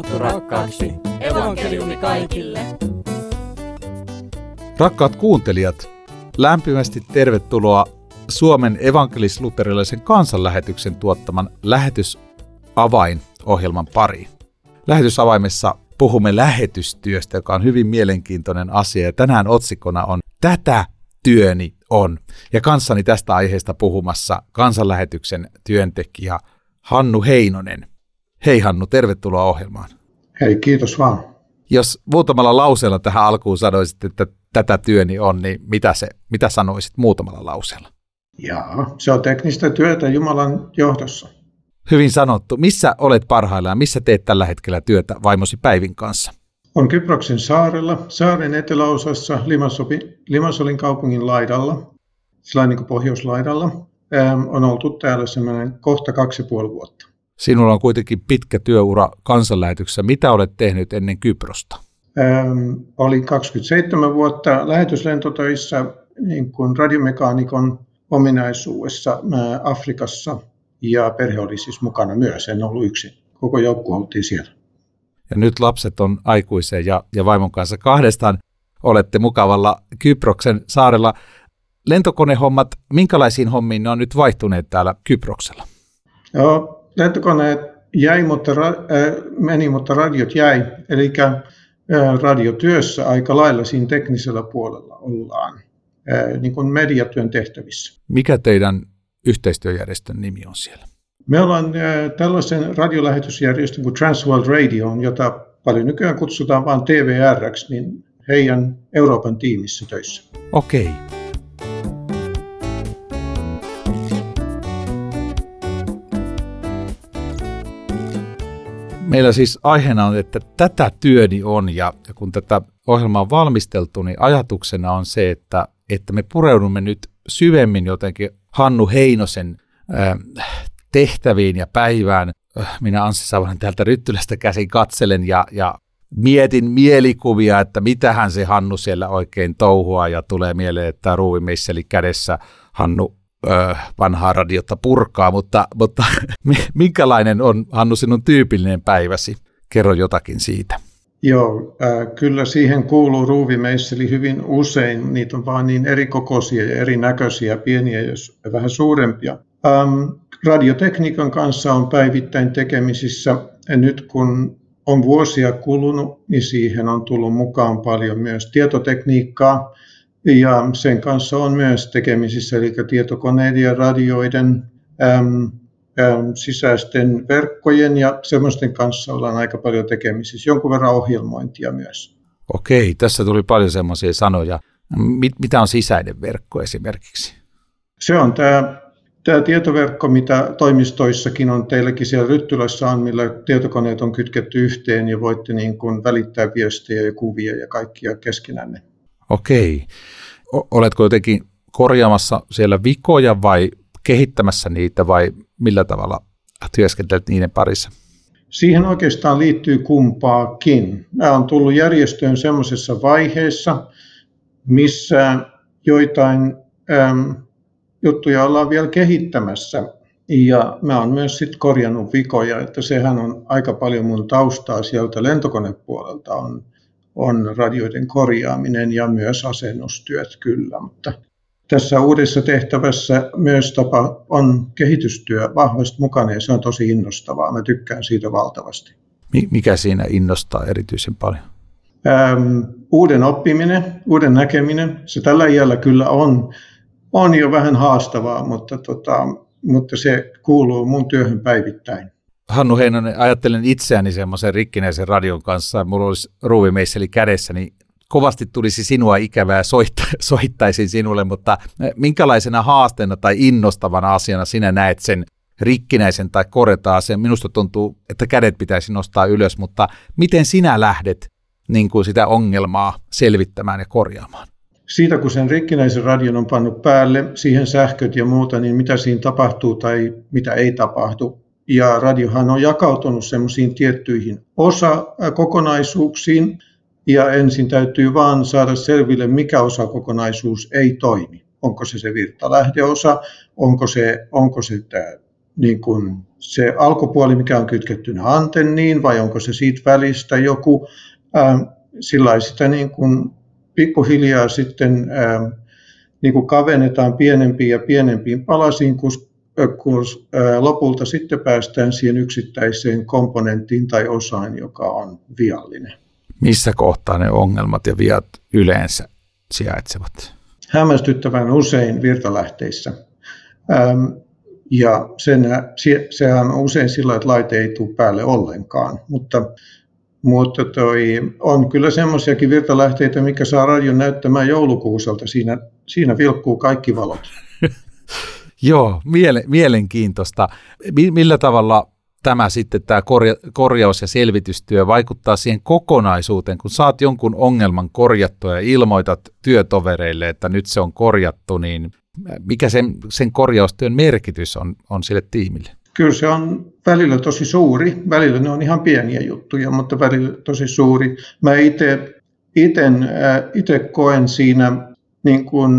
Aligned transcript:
raamattu 0.00 0.18
rakkaaksi. 0.18 0.92
Evankeliumi 1.20 1.96
kaikille. 1.96 2.60
Rakkaat 4.78 5.16
kuuntelijat, 5.16 5.90
lämpimästi 6.38 7.00
tervetuloa 7.12 7.84
Suomen 8.28 8.78
evankelis-luterilaisen 8.80 10.00
kansanlähetyksen 10.00 10.94
tuottaman 10.94 11.50
lähetysavain-ohjelman 11.62 13.86
pariin. 13.94 14.28
Lähetysavaimessa 14.86 15.74
puhumme 15.98 16.36
lähetystyöstä, 16.36 17.38
joka 17.38 17.54
on 17.54 17.64
hyvin 17.64 17.86
mielenkiintoinen 17.86 18.72
asia. 18.72 19.06
Ja 19.06 19.12
tänään 19.12 19.48
otsikona 19.48 20.04
on 20.04 20.20
Tätä 20.40 20.84
työni 21.22 21.74
on. 21.90 22.18
Ja 22.52 22.60
kanssani 22.60 23.02
tästä 23.02 23.34
aiheesta 23.34 23.74
puhumassa 23.74 24.42
kansanlähetyksen 24.52 25.50
työntekijä 25.66 26.38
Hannu 26.80 27.22
Heinonen. 27.22 27.89
Hei 28.46 28.60
Hannu, 28.60 28.86
tervetuloa 28.86 29.44
ohjelmaan. 29.44 29.90
Hei, 30.40 30.56
kiitos 30.56 30.98
vaan. 30.98 31.24
Jos 31.70 32.02
muutamalla 32.12 32.56
lauseella 32.56 32.98
tähän 32.98 33.24
alkuun 33.24 33.58
sanoisit, 33.58 34.04
että 34.04 34.26
tätä 34.52 34.78
työni 34.78 35.18
on, 35.18 35.42
niin 35.42 35.60
mitä, 35.66 35.94
se, 35.94 36.08
mitä 36.30 36.48
sanoisit 36.48 36.92
muutamalla 36.96 37.44
lauseella? 37.44 37.88
Jaa, 38.38 38.94
se 38.98 39.12
on 39.12 39.22
teknistä 39.22 39.70
työtä 39.70 40.08
Jumalan 40.08 40.70
johdossa. 40.76 41.28
Hyvin 41.90 42.10
sanottu. 42.10 42.56
Missä 42.56 42.94
olet 42.98 43.24
parhaillaan? 43.28 43.78
Missä 43.78 44.00
teet 44.00 44.24
tällä 44.24 44.46
hetkellä 44.46 44.80
työtä 44.80 45.14
vaimosi 45.22 45.56
Päivin 45.56 45.94
kanssa? 45.94 46.32
On 46.74 46.88
Kyproksen 46.88 47.38
saarella, 47.38 48.06
saaren 48.08 48.54
eteläosassa 48.54 49.38
Limassopi, 49.44 49.98
Limassolin 50.28 50.76
kaupungin 50.76 51.26
laidalla, 51.26 51.94
sillä 52.42 52.66
niin 52.66 52.76
kuin 52.76 52.86
pohjoislaidalla. 52.86 53.86
Ähm, 54.14 54.48
on 54.48 54.64
oltu 54.64 54.90
täällä 54.90 55.26
semmoinen 55.26 55.78
kohta 55.80 56.12
kaksi 56.12 56.42
ja 56.42 56.48
puoli 56.48 56.68
vuotta. 56.68 57.06
Sinulla 57.40 57.72
on 57.72 57.80
kuitenkin 57.80 58.20
pitkä 58.20 58.58
työura 58.58 59.10
kansanlähetyksessä. 59.22 60.02
Mitä 60.02 60.32
olet 60.32 60.56
tehnyt 60.56 60.92
ennen 60.92 61.18
Kyprosta? 61.18 61.76
Ähm, 62.18 62.72
olin 62.98 63.26
27 63.26 64.14
vuotta 64.14 64.68
lähetyslentotöissä 64.68 65.84
niin 66.18 66.52
kuin 66.52 66.76
radiomekaanikon 66.76 67.78
ominaisuudessa 68.10 69.20
Afrikassa 69.64 70.40
ja 70.80 71.10
perhe 71.10 71.40
oli 71.40 71.58
siis 71.58 71.82
mukana 71.82 72.14
myös, 72.14 72.48
en 72.48 72.62
ollut 72.62 72.86
yksin. 72.86 73.10
Koko 73.34 73.58
joukko 73.58 73.96
oltiin 73.96 74.24
siellä. 74.24 74.50
Ja 75.30 75.36
nyt 75.36 75.60
lapset 75.60 76.00
on 76.00 76.18
aikuisia 76.24 76.80
ja, 76.80 77.04
ja 77.16 77.24
vaimon 77.24 77.50
kanssa 77.50 77.78
kahdestaan 77.78 78.38
olette 78.82 79.18
mukavalla 79.18 79.82
Kyproksen 79.98 80.60
saarella. 80.66 81.14
Lentokonehommat, 81.86 82.68
minkälaisiin 82.92 83.48
hommiin 83.48 83.82
ne 83.82 83.90
on 83.90 83.98
nyt 83.98 84.16
vaihtuneet 84.16 84.70
täällä 84.70 84.94
Kyproksella? 85.04 85.64
Joo, 86.34 86.79
lentokoneet 86.96 87.60
jäi, 87.96 88.22
mutta 88.22 88.54
ra, 88.54 88.68
äh, 88.68 88.74
meni, 89.38 89.68
mutta 89.68 89.94
radiot 89.94 90.34
jäi. 90.34 90.66
Eli 90.88 91.12
äh, 91.18 91.34
radiotyössä 92.20 93.08
aika 93.08 93.36
lailla 93.36 93.64
siinä 93.64 93.86
teknisellä 93.86 94.42
puolella 94.42 94.96
ollaan, 94.96 95.60
äh, 96.12 96.40
niin 96.40 96.54
kuin 96.54 96.66
mediatyön 96.66 97.30
tehtävissä. 97.30 98.00
Mikä 98.08 98.38
teidän 98.38 98.82
yhteistyöjärjestön 99.26 100.20
nimi 100.20 100.40
on 100.46 100.56
siellä? 100.56 100.84
Me 101.26 101.40
ollaan 101.40 101.64
äh, 101.64 102.10
tällaisen 102.16 102.76
radiolähetysjärjestön 102.76 103.84
kuin 103.84 103.94
Transworld 103.94 104.46
Radio, 104.46 104.96
jota 105.00 105.46
paljon 105.64 105.86
nykyään 105.86 106.16
kutsutaan 106.16 106.64
vain 106.64 106.84
TVRX, 106.84 107.70
niin 107.70 108.04
heidän 108.28 108.78
Euroopan 108.94 109.36
tiimissä 109.38 109.86
töissä. 109.88 110.22
Okei. 110.52 110.82
Okay. 110.82 111.19
Meillä 119.10 119.32
siis 119.32 119.58
aiheena 119.62 120.06
on, 120.06 120.16
että 120.16 120.40
tätä 120.56 120.90
työni 121.00 121.42
on 121.42 121.74
ja, 121.74 121.92
kun 122.14 122.32
tätä 122.32 122.62
ohjelmaa 122.86 123.22
on 123.22 123.30
valmisteltu, 123.30 124.02
niin 124.02 124.16
ajatuksena 124.20 124.92
on 124.92 125.06
se, 125.06 125.30
että, 125.30 125.68
että 125.90 126.12
me 126.12 126.22
pureudumme 126.32 126.80
nyt 126.80 126.98
syvemmin 127.28 127.86
jotenkin 127.86 128.30
Hannu 128.52 128.88
Heinosen 128.88 129.56
äh, 129.94 130.18
tehtäviin 130.92 131.56
ja 131.56 131.66
päivään. 131.66 132.30
Äh, 132.60 132.78
minä 132.80 133.04
Anssi 133.04 133.28
Savonen 133.28 133.58
täältä 133.58 133.84
Ryttylästä 133.84 134.36
käsin 134.36 134.68
katselen 134.68 135.26
ja, 135.26 135.44
ja 135.52 135.74
mietin 136.16 136.70
mielikuvia, 136.70 137.60
että 137.60 137.80
mitähän 137.80 138.30
se 138.30 138.44
Hannu 138.44 138.76
siellä 138.76 139.08
oikein 139.08 139.54
touhua 139.56 140.08
ja 140.08 140.22
tulee 140.22 140.54
mieleen, 140.54 140.88
että 140.88 141.16
ruuvimeisseli 141.16 141.84
kädessä 141.84 142.38
Hannu 142.72 143.19
vanhaa 143.98 144.32
radiota 144.32 144.76
purkaa, 144.76 145.30
mutta, 145.30 145.68
mutta 145.74 146.04
minkälainen 146.74 147.42
on 147.42 147.66
Hannu 147.70 147.96
sinun 147.96 148.24
tyypillinen 148.24 148.80
päiväsi? 148.80 149.36
Kerro 149.68 149.92
jotakin 149.92 150.40
siitä. 150.40 150.76
Joo, 151.22 151.76
äh, 151.82 152.14
kyllä 152.14 152.44
siihen 152.44 152.82
kuuluu 152.82 153.26
ruuvimeisseli 153.26 154.10
hyvin 154.10 154.44
usein. 154.44 155.14
Niitä 155.14 155.36
on 155.36 155.46
vaan 155.46 155.66
niin 155.66 155.86
erikokoisia 155.86 156.64
ja 156.64 156.76
erinäköisiä, 156.76 157.56
pieniä 157.56 158.00
ja 158.00 158.52
vähän 158.52 158.70
suurempia. 158.70 159.38
Ähm, 159.66 160.04
radiotekniikan 160.46 161.30
kanssa 161.30 161.72
on 161.72 161.88
päivittäin 161.88 162.50
tekemisissä. 162.50 163.36
Ja 163.68 163.76
nyt 163.76 164.00
kun 164.00 164.56
on 164.86 165.02
vuosia 165.02 165.52
kulunut, 165.52 166.24
niin 166.28 166.42
siihen 166.42 166.88
on 166.88 167.04
tullut 167.04 167.34
mukaan 167.34 167.82
paljon 167.82 168.18
myös 168.18 168.50
tietotekniikkaa. 168.50 169.74
Ja 170.24 170.70
sen 170.72 171.00
kanssa 171.00 171.36
on 171.36 171.52
myös 171.52 171.90
tekemisissä, 171.90 172.56
eli 172.56 172.74
tietokoneiden 172.88 173.62
ja 173.62 173.74
radioiden 173.74 174.62
äm, 175.02 175.50
äm, 176.00 176.34
sisäisten 176.34 177.28
verkkojen 177.28 177.96
ja 177.96 178.18
semmoisten 178.22 178.74
kanssa 178.74 179.14
ollaan 179.14 179.36
aika 179.36 179.58
paljon 179.58 179.86
tekemisissä. 179.86 180.50
Jonkun 180.50 180.70
verran 180.70 180.94
ohjelmointia 180.94 181.72
myös. 181.72 182.20
Okei, 182.54 182.94
tässä 182.94 183.24
tuli 183.24 183.42
paljon 183.42 183.70
semmoisia 183.70 184.12
sanoja. 184.12 184.60
Mit, 184.96 185.32
mitä 185.40 185.60
on 185.60 185.68
sisäinen 185.68 186.20
verkko 186.20 186.62
esimerkiksi? 186.62 187.34
Se 188.00 188.18
on 188.18 188.32
tämä, 188.32 188.82
tämä 189.24 189.40
tietoverkko, 189.40 190.08
mitä 190.08 190.54
toimistoissakin 190.58 191.50
on, 191.50 191.66
teilläkin 191.66 192.06
siellä 192.06 192.28
Ryttylässä 192.28 192.90
on, 192.90 193.00
millä 193.00 193.28
tietokoneet 193.46 194.02
on 194.02 194.12
kytketty 194.12 194.58
yhteen 194.58 195.08
ja 195.08 195.20
voitte 195.20 195.52
niin 195.52 195.78
kuin 195.78 196.04
välittää 196.04 196.54
viestejä 196.54 197.02
ja 197.02 197.12
kuvia 197.12 197.56
ja 197.56 197.66
kaikkia 197.66 198.16
keskenänne. 198.16 198.82
Okei. 199.30 199.86
Oletko 200.70 201.02
jotenkin 201.02 201.42
korjaamassa 201.72 202.42
siellä 202.50 202.82
vikoja 202.82 203.42
vai 203.42 203.70
kehittämässä 204.02 204.68
niitä 204.68 205.06
vai 205.06 205.32
millä 205.60 205.84
tavalla 205.84 206.20
työskentelet 206.76 207.28
niiden 207.28 207.50
parissa? 207.50 207.90
Siihen 208.50 208.86
oikeastaan 208.86 209.38
liittyy 209.38 209.78
kumpaakin. 209.78 211.06
Mä 211.12 211.32
on 211.32 211.44
tullut 211.44 211.74
järjestöön 211.74 212.36
semmoisessa 212.36 213.02
vaiheessa, 213.02 213.86
missä 214.66 215.38
joitain 215.86 216.56
äm, 216.90 217.34
juttuja 218.02 218.44
ollaan 218.44 218.70
vielä 218.70 218.88
kehittämässä. 218.88 219.94
Ja 220.28 220.78
mä 220.82 221.00
oon 221.00 221.10
myös 221.10 221.38
sit 221.38 221.56
korjannut 221.56 222.12
vikoja, 222.12 222.60
että 222.60 222.82
sehän 222.82 223.18
on 223.18 223.42
aika 223.46 223.72
paljon 223.72 224.04
mun 224.04 224.28
taustaa 224.28 224.82
sieltä 224.82 225.22
lentokonepuolelta 225.22 226.34
on 226.34 226.64
on 227.14 227.54
radioiden 227.56 228.06
korjaaminen 228.06 228.92
ja 228.92 229.08
myös 229.08 229.44
asennustyöt 229.44 230.36
kyllä, 230.40 230.80
mutta 230.80 231.12
tässä 231.68 232.00
uudessa 232.00 232.42
tehtävässä 232.42 233.30
myös 233.36 233.72
tapa 233.72 234.24
on 234.28 234.66
kehitystyö 234.74 235.54
vahvasti 235.54 235.96
mukana 236.00 236.32
ja 236.32 236.40
se 236.40 236.52
on 236.52 236.60
tosi 236.60 236.88
innostavaa. 236.88 237.52
Mä 237.52 237.62
tykkään 237.62 238.04
siitä 238.04 238.32
valtavasti. 238.32 238.94
Mikä 239.50 239.76
siinä 239.76 240.04
innostaa 240.08 240.64
erityisen 240.66 241.14
paljon? 241.14 241.44
Ähm, 242.06 242.60
uuden 242.92 243.22
oppiminen, 243.22 243.84
uuden 244.06 244.34
näkeminen, 244.34 245.00
se 245.06 245.20
tällä 245.20 245.46
iällä 245.46 245.76
kyllä 245.76 246.08
on, 246.08 246.54
on 247.12 247.34
jo 247.34 247.50
vähän 247.50 247.76
haastavaa, 247.76 248.44
mutta, 248.46 248.78
tota, 248.78 249.26
mutta 249.62 249.96
se 249.96 250.32
kuuluu 250.42 250.86
mun 250.86 251.08
työhön 251.08 251.40
päivittäin. 251.40 252.10
Hannu 252.50 252.76
Heinonen, 252.76 253.18
ajattelen 253.18 253.64
itseäni 253.64 254.12
semmoisen 254.12 254.54
rikkinäisen 254.54 255.08
radion 255.08 255.42
kanssa, 255.42 255.84
mulla 255.84 256.06
olisi 256.06 256.28
ruuvimeisseli 256.42 257.08
kädessä, 257.08 257.52
niin 257.52 257.72
kovasti 258.08 258.46
tulisi 258.46 258.84
sinua 258.84 259.16
ikävää, 259.16 259.62
soitta, 259.62 260.02
soittaisin 260.20 260.88
sinulle, 260.88 261.24
mutta 261.24 261.58
minkälaisena 261.96 262.62
haasteena 262.62 263.16
tai 263.16 263.34
innostavana 263.38 264.14
asiana 264.14 264.44
sinä 264.44 264.72
näet 264.72 264.98
sen 264.98 265.24
rikkinäisen 265.60 266.30
tai 266.30 266.44
korjataan 266.50 267.02
sen? 267.02 267.20
Minusta 267.20 267.48
tuntuu, 267.48 267.98
että 268.08 268.26
kädet 268.26 268.58
pitäisi 268.58 268.92
nostaa 268.92 269.26
ylös, 269.26 269.58
mutta 269.58 269.88
miten 270.16 270.44
sinä 270.44 270.80
lähdet 270.80 271.28
niin 271.68 271.88
kuin 271.88 272.04
sitä 272.04 272.26
ongelmaa 272.26 272.98
selvittämään 273.12 273.80
ja 273.80 273.86
korjaamaan? 273.88 274.48
Siitä 274.88 275.18
kun 275.18 275.30
sen 275.30 275.50
rikkinäisen 275.50 276.04
radion 276.04 276.36
on 276.36 276.46
pannut 276.46 276.82
päälle, 276.82 277.24
siihen 277.34 277.66
sähköt 277.66 278.16
ja 278.16 278.24
muuta, 278.24 278.60
niin 278.60 278.76
mitä 278.76 278.96
siinä 278.96 279.20
tapahtuu 279.20 279.74
tai 279.74 280.12
mitä 280.30 280.52
ei 280.52 280.72
tapahtu, 280.72 281.49
ja 281.70 282.00
radiohan 282.00 282.50
on 282.50 282.62
jakautunut 282.62 283.24
semmoisiin 283.24 283.74
tiettyihin 283.74 284.40
osakokonaisuuksiin, 284.56 286.58
ja 287.06 287.32
ensin 287.32 287.68
täytyy 287.68 288.14
vaan 288.14 288.44
saada 288.44 288.76
selville, 288.76 289.26
mikä 289.26 289.62
osakokonaisuus 289.62 290.68
ei 290.72 290.96
toimi. 291.00 291.44
Onko 291.62 291.84
se 291.84 291.98
se 291.98 292.14
virtalähdeosa, 292.14 293.20
onko 293.56 293.86
se, 293.86 294.26
onko 294.32 294.62
se 294.62 294.82
tämä 294.88 295.12
niin 295.56 295.80
kuin 295.80 296.16
se 296.38 296.74
alkupuoli, 296.78 297.36
mikä 297.36 297.58
on 297.58 297.66
kytkettynä 297.66 298.22
antenniin, 298.24 299.02
vai 299.02 299.20
onko 299.20 299.40
se 299.40 299.52
siitä 299.52 299.80
välistä 299.84 300.38
joku. 300.38 300.86
Ää, 301.34 301.76
sillä 302.00 302.40
sitä 302.40 302.68
niin 302.68 302.90
kuin 302.90 303.30
pikkuhiljaa 303.74 304.48
sitten 304.48 305.10
ää, 305.10 305.50
niin 306.22 306.32
kuin 306.32 306.46
kavennetaan 306.46 307.16
pienempiin 307.16 307.70
ja 307.70 307.78
pienempiin 307.78 308.44
palasiin, 308.44 308.96
kun, 309.68 310.04
lopulta 310.58 311.04
sitten 311.04 311.40
päästään 311.40 311.92
siihen 311.92 312.16
yksittäiseen 312.16 313.06
komponenttiin 313.06 313.88
tai 313.88 314.08
osaan, 314.08 314.58
joka 314.58 314.84
on 314.84 315.18
viallinen. 315.38 315.92
Missä 316.40 316.72
kohtaa 316.76 317.18
ne 317.18 317.30
ongelmat 317.30 317.86
ja 317.86 317.98
viat 317.98 318.26
yleensä 318.54 319.08
sijaitsevat? 319.54 320.34
Hämmästyttävän 320.68 321.52
usein 321.52 322.02
virtalähteissä. 322.02 322.92
Ja 324.70 325.08
sen, 325.16 325.46
sehän 326.10 326.50
on 326.50 326.60
usein 326.60 326.88
sillä, 326.88 327.14
että 327.14 327.28
laite 327.28 327.58
ei 327.60 327.74
tule 327.74 327.94
päälle 327.94 328.24
ollenkaan, 328.24 328.98
mutta, 329.08 329.42
mutta 330.22 330.64
toi, 330.64 331.20
on 331.40 331.68
kyllä 331.68 331.90
semmoisiakin 331.90 332.50
virtalähteitä, 332.50 333.20
mikä 333.20 333.44
saa 333.44 333.66
radion 333.66 333.98
näyttämään 333.98 334.48
joulukuuselta. 334.48 335.26
Siinä, 335.26 335.58
siinä 335.86 336.18
vilkkuu 336.18 336.56
kaikki 336.56 336.96
valot. 336.96 337.20
Joo, 338.62 339.02
miele, 339.04 339.44
mielenkiintoista. 339.46 340.48
Millä 341.12 341.38
tavalla 341.38 341.86
tämä 342.22 342.48
sitten 342.48 342.82
tämä 342.82 343.02
korja, 343.02 343.34
korjaus- 343.52 344.00
ja 344.00 344.06
selvitystyö 344.06 344.86
vaikuttaa 344.86 345.36
siihen 345.36 345.60
kokonaisuuteen, 345.62 346.58
kun 346.58 346.70
saat 346.70 347.00
jonkun 347.00 347.34
ongelman 347.34 347.90
korjattua 347.90 348.54
ja 348.54 348.60
ilmoitat 348.60 349.20
työtovereille, 349.42 350.28
että 350.28 350.48
nyt 350.48 350.66
se 350.66 350.80
on 350.80 350.92
korjattu, 350.92 351.58
niin 351.58 351.90
mikä 352.44 352.68
sen, 352.68 352.94
sen 353.08 353.32
korjaustyön 353.32 353.92
merkitys 353.92 354.56
on, 354.56 354.76
on 354.90 355.02
sille 355.02 355.22
tiimille? 355.30 355.70
Kyllä 355.94 356.12
se 356.12 356.28
on 356.28 356.72
välillä 356.86 357.18
tosi 357.18 357.44
suuri. 357.44 358.02
Välillä 358.10 358.38
ne 358.38 358.50
on 358.50 358.62
ihan 358.62 358.80
pieniä 358.80 359.20
juttuja, 359.20 359.70
mutta 359.70 359.98
välillä 359.98 360.30
tosi 360.44 360.68
suuri. 360.68 361.16
Mä 361.42 361.54
itse 363.54 363.78
koen 363.92 364.28
siinä 364.28 364.88
niin 365.22 365.44
kuin 365.44 365.72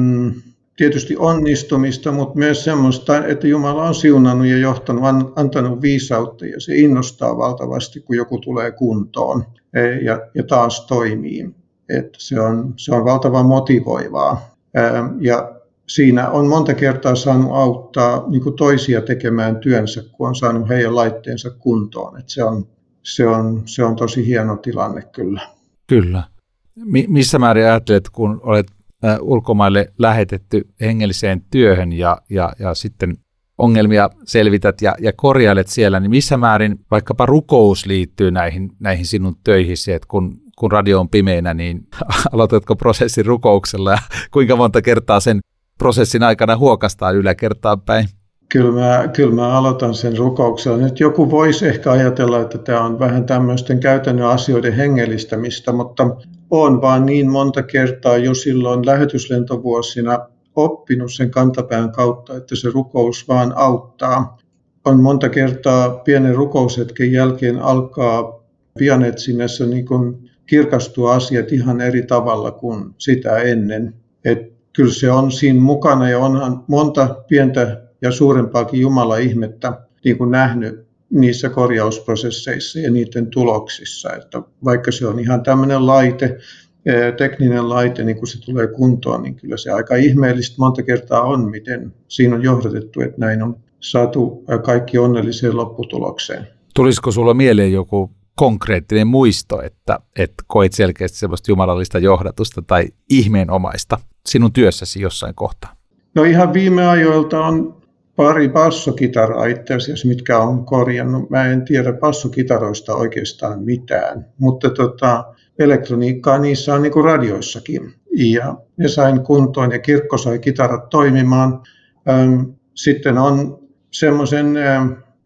tietysti 0.82 1.18
onnistumista, 1.18 2.12
mutta 2.12 2.40
myös 2.40 2.64
semmoista, 2.64 3.26
että 3.26 3.48
Jumala 3.48 3.84
on 3.84 3.96
siunannut 3.96 4.48
ja 4.48 4.58
johtanut, 4.58 5.04
antanut 5.36 5.82
viisautta 5.82 6.46
ja 6.46 6.60
se 6.60 6.76
innostaa 6.76 7.38
valtavasti, 7.38 8.00
kun 8.00 8.16
joku 8.16 8.38
tulee 8.40 8.72
kuntoon 8.72 9.46
e, 9.74 9.82
ja, 9.82 10.22
ja 10.36 10.44
taas 10.44 10.86
toimii. 10.86 11.50
Että 11.90 12.18
se, 12.18 12.40
on, 12.40 12.74
se 12.78 12.96
on 12.96 13.06
valtavan 13.06 13.46
motivoivaa. 13.46 14.56
Ja 15.20 15.52
siinä 15.88 16.30
on 16.30 16.48
monta 16.48 16.74
kertaa 16.74 17.16
saanut 17.16 17.52
auttaa 17.52 18.26
niin 18.30 18.44
kuin 18.44 18.56
toisia 18.56 19.02
tekemään 19.02 19.56
työnsä, 19.56 20.04
kun 20.12 20.28
on 20.28 20.36
saanut 20.36 20.70
heidän 20.70 20.96
laitteensa 20.96 21.50
kuntoon. 21.50 22.20
Että 22.20 22.32
se, 22.32 22.44
on, 22.44 22.68
se, 23.04 23.28
on, 23.28 23.62
se 23.66 23.84
on 23.84 23.96
tosi 23.96 24.26
hieno 24.26 24.58
tilanne 24.58 25.02
kyllä. 25.02 25.42
Kyllä. 25.88 26.24
Mi- 26.76 27.08
missä 27.08 27.40
määrin 27.40 27.66
ajattelet, 27.66 28.10
kun 28.10 28.40
olet 28.44 28.68
ulkomaille 29.22 29.94
lähetetty 30.00 30.68
hengelliseen 30.82 31.42
työhön 31.52 31.94
ja, 31.94 32.18
ja, 32.30 32.54
ja 32.60 32.74
sitten 32.74 33.18
ongelmia 33.58 34.10
selvität 34.26 34.82
ja, 34.82 34.96
ja 35.00 35.14
korjailet 35.14 35.68
siellä, 35.68 36.00
niin 36.00 36.10
missä 36.10 36.38
määrin 36.38 36.80
vaikkapa 36.92 37.26
rukous 37.26 37.86
liittyy 37.86 38.32
näihin, 38.32 38.72
näihin 38.80 39.06
sinun 39.06 39.36
töihisi, 39.44 39.92
että 39.92 40.08
kun, 40.08 40.42
kun 40.56 40.72
radio 40.72 41.00
on 41.00 41.10
pimeänä, 41.10 41.54
niin 41.54 41.88
aloitatko 42.34 42.76
prosessin 42.76 43.26
rukouksella 43.26 43.92
ja 43.92 43.98
kuinka 44.32 44.56
monta 44.56 44.82
kertaa 44.82 45.20
sen 45.20 45.40
prosessin 45.78 46.24
aikana 46.24 46.58
huokastaa 46.58 47.12
yläkertaan 47.12 47.82
päin? 47.82 48.08
Kyllä 48.52 48.72
mä, 48.72 49.08
kyllä 49.08 49.36
mä 49.36 49.58
aloitan 49.58 49.94
sen 49.94 50.18
rukouksella. 50.18 50.78
Nyt 50.78 51.00
joku 51.00 51.32
voisi 51.32 51.68
ehkä 51.68 51.92
ajatella, 51.92 52.40
että 52.40 52.58
tämä 52.58 52.86
on 52.86 53.00
vähän 53.00 53.26
tämmöisten 53.26 53.80
käytännön 53.80 54.28
asioiden 54.28 54.74
hengellistämistä, 54.74 55.72
mutta 55.72 56.04
on 56.50 56.82
vaan 56.82 57.06
niin 57.06 57.32
monta 57.32 57.64
kertaa 57.64 58.18
jo 58.18 58.34
silloin 58.34 58.86
lähetyslentovuosina 58.86 60.20
oppinut 60.56 61.14
sen 61.14 61.32
kantapään 61.32 61.92
kautta, 61.92 62.38
että 62.38 62.56
se 62.56 62.70
rukous 62.74 63.28
vaan 63.28 63.54
auttaa. 63.56 64.38
On 64.86 65.00
monta 65.00 65.30
kertaa 65.30 65.90
pienen 65.90 66.36
rukoushetken 66.36 67.12
jälkeen 67.12 67.60
alkaa 67.60 68.44
Vianetsinessä 68.80 69.66
niin 69.66 69.86
kirkastua 70.46 71.14
asiat 71.14 71.52
ihan 71.52 71.82
eri 71.82 72.02
tavalla 72.02 72.52
kuin 72.52 72.96
sitä 72.98 73.38
ennen. 73.38 73.94
Et 74.26 74.40
kyllä 74.74 74.94
se 74.94 75.12
on 75.12 75.32
siinä 75.32 75.62
mukana 75.62 76.10
ja 76.10 76.20
onhan 76.20 76.64
monta 76.68 77.16
pientä 77.28 77.91
ja 78.02 78.12
suurempaakin 78.12 78.82
Jumala-ihmettä 78.82 79.82
niin 80.06 80.18
kuin 80.18 80.32
nähnyt 80.32 80.88
niissä 81.10 81.50
korjausprosesseissa 81.50 82.80
ja 82.80 82.92
niiden 82.92 83.28
tuloksissa. 83.28 84.14
Että 84.14 84.42
vaikka 84.64 84.92
se 84.92 85.08
on 85.08 85.20
ihan 85.20 85.44
tämmöinen 85.44 85.88
laite, 85.88 86.38
tekninen 87.18 87.70
laite, 87.70 88.04
niin 88.04 88.18
kun 88.18 88.28
se 88.28 88.42
tulee 88.42 88.68
kuntoon, 88.68 89.24
niin 89.24 89.36
kyllä 89.36 89.58
se 89.58 89.72
aika 89.72 89.96
ihmeellistä 89.96 90.56
monta 90.60 90.84
kertaa 90.84 91.22
on, 91.22 91.50
miten 91.50 91.94
siinä 92.08 92.36
on 92.36 92.44
johdatettu, 92.44 93.02
että 93.02 93.18
näin 93.18 93.44
on 93.44 93.58
saatu 93.80 94.44
kaikki 94.64 94.98
onnelliseen 94.98 95.58
lopputulokseen. 95.58 96.48
Tulisiko 96.76 97.12
sulla 97.12 97.34
mieleen 97.34 97.72
joku 97.74 98.12
konkreettinen 98.36 99.08
muisto, 99.08 99.62
että, 99.62 100.00
että 100.20 100.44
koit 100.48 100.74
selkeästi 100.74 101.18
sellaista 101.18 101.52
jumalallista 101.52 102.00
johdatusta 102.00 102.62
tai 102.62 102.86
ihmeenomaista 103.10 104.00
sinun 104.26 104.54
työssäsi 104.54 105.02
jossain 105.02 105.36
kohtaa? 105.36 105.76
No 106.16 106.24
ihan 106.24 106.54
viime 106.54 106.88
ajoilta 106.88 107.46
on 107.46 107.81
pari 108.22 108.50
bassokitaraa 108.50 109.46
itse 109.46 109.74
asiassa, 109.74 110.08
mitkä 110.08 110.40
on 110.40 110.66
korjannut. 110.66 111.30
Mä 111.30 111.46
en 111.46 111.66
tiedä 111.66 111.94
bassokitaroista 111.94 112.96
oikeastaan 112.96 113.64
mitään, 113.64 114.26
mutta 114.38 114.70
tota, 114.70 115.34
elektroniikkaa 115.60 116.40
niissä 116.40 116.74
on 116.74 116.82
niin 116.82 116.92
kuin 116.92 117.06
radioissakin. 117.06 117.94
Ja 118.12 118.56
ne 118.78 118.88
sain 118.88 119.22
kuntoon 119.24 119.72
ja 119.72 119.80
kirkko 119.80 120.18
sai 120.18 120.40
kitarat 120.40 120.90
toimimaan. 120.90 121.62
Sitten 122.76 123.18
on 123.18 123.60
semmoisen 123.92 124.58